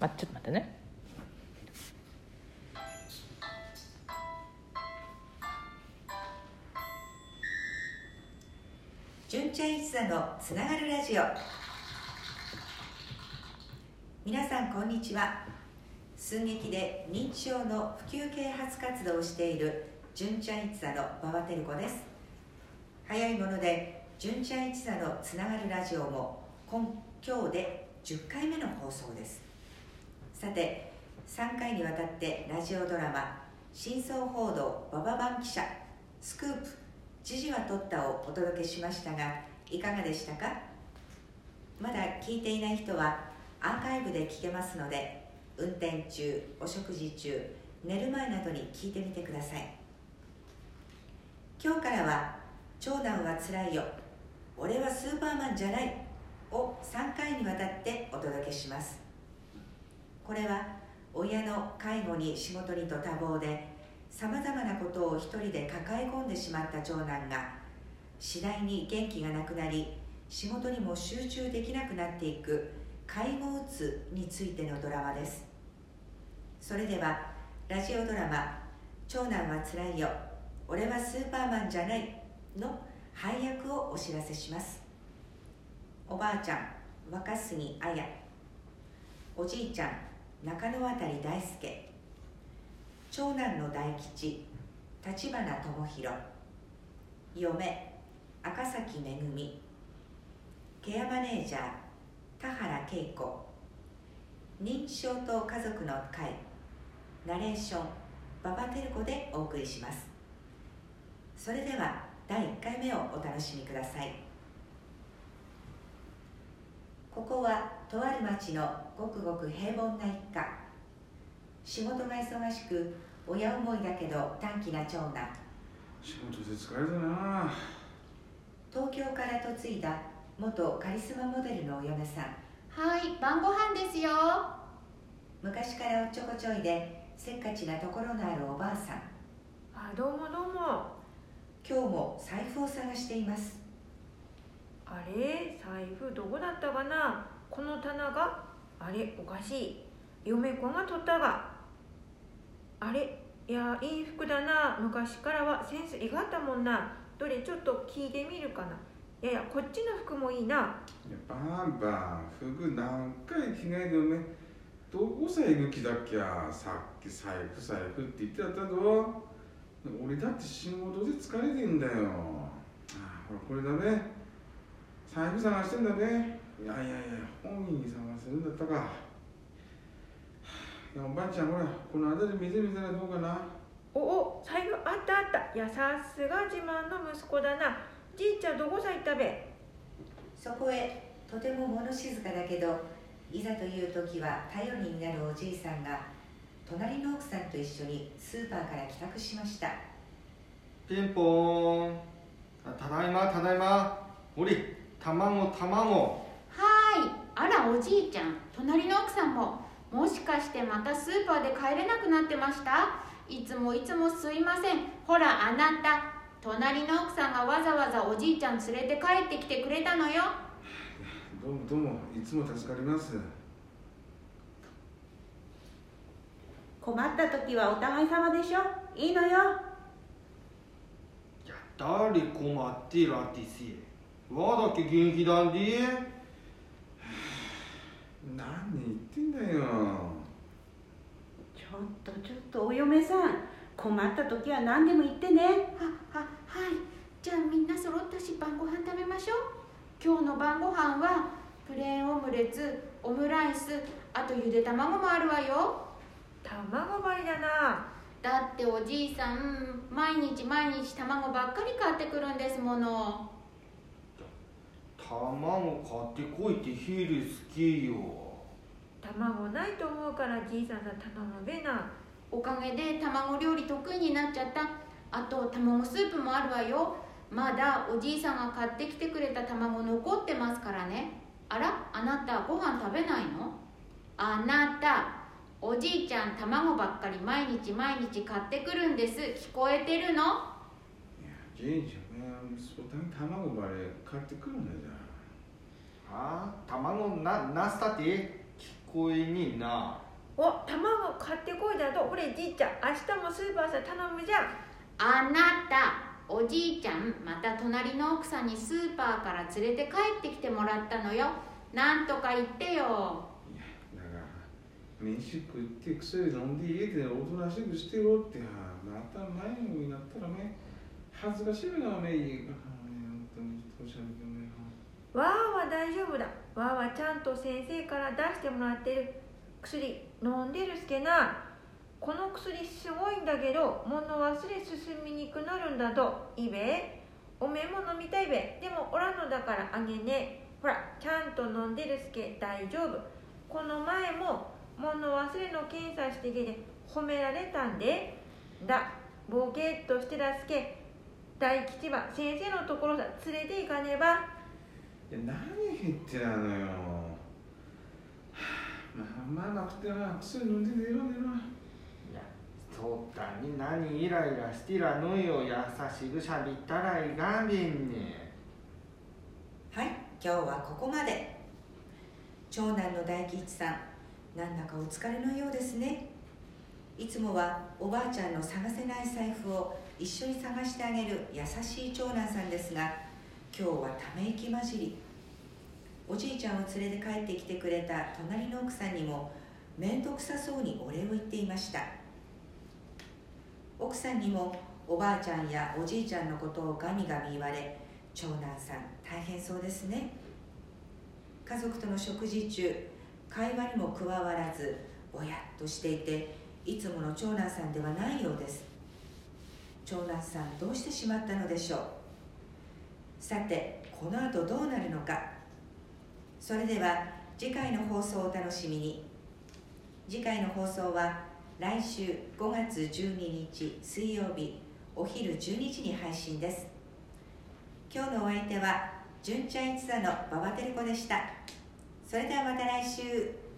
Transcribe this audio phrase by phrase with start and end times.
[0.00, 0.80] まちょっと待ってね。
[9.28, 11.22] 純ちゃん一座のつながるラジオ。
[14.24, 15.44] 皆さんこんにちは。
[16.16, 21.96] 寸劇で認知症の普及啓発活動をしている純ちゃん一座の馬場照子です。
[23.06, 26.88] 早いもので純ちゃん一座のつながるラジオも今
[27.22, 29.49] 今日で10回目の放送です。
[30.40, 30.90] さて
[31.28, 33.42] 3回にわたってラジオドラマ
[33.74, 35.62] 「真相報道馬場番記者
[36.22, 36.68] スクープ
[37.22, 40.50] 知事は取った」をお届けしましたがいかがでしたか？
[41.78, 43.20] まだ聞いていない人は
[43.60, 49.76] アーカイブで聞けますので運転中お食事中寝る前などに聞いてみてください。
[51.62, 52.34] 今日からは
[52.80, 53.82] 「長男はつらいよ
[54.56, 55.94] 俺はスーパーマンじゃない」
[56.50, 59.09] を3回にわたってお届けします。
[60.30, 60.64] これは
[61.12, 63.66] 親の介護に仕事にと多忙で
[64.08, 67.54] さまざまなことを一人で抱え込んでしまった長男が
[68.20, 69.88] 次第に元気がなくなり
[70.28, 72.70] 仕事にも集中できなくなっていく
[73.08, 75.44] 介護うつについてのドラマです。
[76.60, 77.32] それでは
[77.66, 78.56] ラジオドラマ
[79.08, 80.08] 「長男はつらいよ
[80.68, 82.22] 俺はスーパーマンじゃない」
[82.56, 82.78] の
[83.12, 84.80] 配役をお知らせします。
[86.08, 86.58] おばあちゃん
[87.10, 88.04] 若杉綾。
[89.36, 90.09] おじいちゃん
[90.42, 90.80] 中野渡
[91.22, 91.90] 大輔。
[93.10, 94.46] 長男の大吉
[95.06, 96.14] 立花智弘
[97.36, 98.00] 嫁
[98.42, 99.60] 赤崎めぐみ。
[100.80, 101.60] ケアマネージャー
[102.40, 103.46] 田原恵子。
[104.62, 106.30] 認知症と家族の会
[107.26, 107.82] ナレーション
[108.42, 110.06] 馬場照子でお送りします。
[111.36, 114.14] それでは第1回目をお楽しみください。
[117.10, 120.46] ここはとある町のごくごく平凡な一家。
[121.64, 122.94] 仕事が忙しく
[123.26, 125.28] 親思いだけど短気な長男。
[126.00, 127.52] 仕事で疲れたな。
[128.72, 130.00] 東京から嫁いだ
[130.38, 132.24] 元カリスマモデルのお嫁さん。
[132.70, 134.10] はい、晩ご飯ですよ。
[135.42, 138.96] 昔からおっちょこちょいでせっかちなところのあるおばあさん。
[139.74, 140.92] あどうもどうも。
[141.68, 143.58] 今日も財布を探しています。
[144.86, 145.60] あれ？
[145.60, 147.26] 財布どこだったかな？
[147.50, 148.44] この棚が
[148.78, 149.84] あれおかしい
[150.24, 151.50] 嫁子が取ったが
[152.78, 153.18] あれ
[153.48, 156.96] いやいい服だな昔からはセンスいがったもんな。
[157.18, 158.68] どれちょっと聞いてみるかな。
[159.22, 160.56] いやいやこっちの服もいいな。
[161.06, 164.24] いやバーバー服何回着替えてもね。
[164.90, 169.22] どこさえ行く気だっけやさっき財布財布って言ってやったぞ。
[170.02, 171.92] 俺だって仕事で疲れてんだよ。
[172.94, 174.02] あほらこれだね。
[175.14, 176.39] 財布探してんだね。
[176.62, 176.94] いやいやいや
[177.42, 178.92] 本人に探せるんだったか。
[180.94, 183.40] いやおばあちゃんほらこの辺り見てみたらどうかな。
[183.94, 185.54] おお財布あったあった。
[185.54, 187.78] いやさすが自慢の息子だな。
[188.16, 189.48] じいちゃんどこさ行ったべ。
[190.36, 192.80] そこへとても物静かだけど
[193.32, 196.00] いざという時は頼りになるおじいさんが
[196.68, 199.70] 隣の奥さんと一緒にスーパーから帰宅しました。
[200.88, 201.98] ピンポーン。
[202.66, 203.98] あただいまただいま。
[204.36, 206.29] おり卵卵。
[207.40, 208.36] あら、おじいちゃん。
[208.54, 209.62] 隣の奥さんも。
[209.90, 213.00] もしかしてまたスーパーで帰れなくなってました？
[213.30, 214.80] いつもいつもすいません。
[215.06, 216.04] ほら、あなた。
[216.42, 220.22] 隣の奥さんがわざわざおじいちゃん連れて帰ってきてくれたのよ。
[221.42, 223.18] どうもどうもいつも助かります
[226.82, 228.60] 困った時はお互い様でしょ？
[228.94, 229.28] いいのよ
[231.46, 233.64] いや誰困ってるってせ
[234.34, 236.19] わだけ元気だんで？
[238.36, 239.64] 何言ってんだよ
[241.56, 243.34] ちょっとちょっとお嫁さん
[243.76, 245.74] 困った時は何でも言ってね
[246.12, 246.72] あ、あ、はい。
[247.22, 249.38] じゃあみんな揃ったし晩ご飯食べましょう。
[250.02, 251.30] 今日の晩ご飯は
[251.66, 253.82] プレーンオムレツ、オムライス、
[254.12, 255.86] あとゆで卵もあるわよ。
[256.42, 257.86] 卵張りだな
[258.22, 263.30] だっておじいさん毎日毎日卵ばっかり買ってくるんですもの
[265.10, 265.82] 卵
[266.14, 267.94] 買ってこいってヒール好きよ。
[269.02, 271.90] 卵ないと思うからじいさんが頼むべな
[272.30, 274.60] おかげで卵料理得意になっちゃった。
[275.10, 276.94] あと卵スープもあるわよ。
[277.28, 281.10] まだおじいさんが買ってきてくれた卵残ってますからね。
[281.48, 283.52] あらあなたご飯食べないの？
[284.16, 285.08] あなた
[285.60, 289.18] おじいちゃん卵ばっかり毎日毎日買ってくるんです。
[289.18, 290.22] 聞こえてるの？
[290.22, 294.99] いやじいちゃんねそたに卵ばれ買ってくるんだじゃ
[296.12, 298.02] あ卵ななしたって？
[298.58, 299.98] 聞こえにいな。
[300.36, 304.46] お卵買ってこいだとほれじいちゃん明日もスーパーさ頼むじゃん。
[304.98, 311.26] あなたおじいちゃんまた隣の奥さんにスーパーから連れて帰ってきてもらったのよ。
[311.72, 313.28] なんとか言ってよ。
[313.94, 314.24] だから
[315.00, 318.38] 飯食って薬飲んで家でおとなしくしてろって。
[318.38, 320.56] また迷子になったらね
[321.12, 322.48] 恥ずかしいなおめえ。
[322.48, 324.39] 本当にどうしようもね
[325.12, 326.24] わーは大丈夫だ。
[326.54, 329.12] わーはちゃんと先生から出してもらってる。
[329.60, 331.44] 薬飲んでるすけな。
[331.98, 336.32] この薬すごいんだけど物忘れ進みにくなるんだと。
[336.36, 337.02] いべ。
[337.40, 338.58] おめえも飲みたいべ。
[338.62, 340.46] でもおらんのだからあげね。
[340.62, 342.38] ほらちゃんと飲んでるすけ。
[342.40, 342.98] 大丈夫。
[343.48, 346.58] この前も物忘れの検査してけで
[346.88, 348.16] 褒められたんで。
[348.64, 348.92] だ。
[349.28, 350.78] ボケっとしてだすけ。
[351.40, 354.39] 大吉は先生のところさ連れて行かねば。
[355.10, 355.36] いや何
[355.82, 356.66] 言ってなのよ。
[358.94, 362.20] まあまあなくてな薬飲んで寝ろ寝ろいや
[362.70, 365.42] そうかに何イライラしてらのよ。
[365.42, 365.52] 優
[365.92, 368.30] しくしゃべったらいがべんね
[369.72, 369.88] はい
[370.22, 371.40] 今日はここまで。
[372.50, 373.76] 長男の大吉さん
[374.36, 376.08] なんだかお疲れのようですね。
[376.98, 383.09] いつもはおばあちゃんの探せない財布を一緒に探してあげる優しい長男さんですが
[383.56, 384.96] 今日はため息混じり。
[386.08, 389.30] おじいちゃんを連れて帰ってきてくれた隣の奥さんにも
[389.78, 391.80] 面倒くさそうにお礼を言っていました。
[393.78, 394.54] 奥さんにも
[394.88, 397.78] おばあちゃんやおじいちゃんのことをガミガミ言われ
[398.12, 398.76] 長男さん
[399.08, 400.10] 大変そうですね。
[401.44, 402.88] 家族との食事中
[403.28, 404.76] 会話にも加わらず
[405.12, 408.64] ぼやっとしていていつもの長男さんではないようです。
[409.84, 411.80] 長男さんどうしてしまったのでしょう。
[413.20, 415.20] さてこの後どうなるのか。
[416.40, 417.06] それでは
[417.36, 419.04] 次回の放送をお楽しみに。
[420.08, 421.20] 次回の放送は
[421.58, 424.58] 来週5月12日水曜日
[424.96, 426.66] お昼12時に配信です。
[427.94, 428.90] 今日のお相手は
[429.22, 431.20] 純ちゃん一座の馬場照子でした。
[432.06, 433.49] それではまた来週。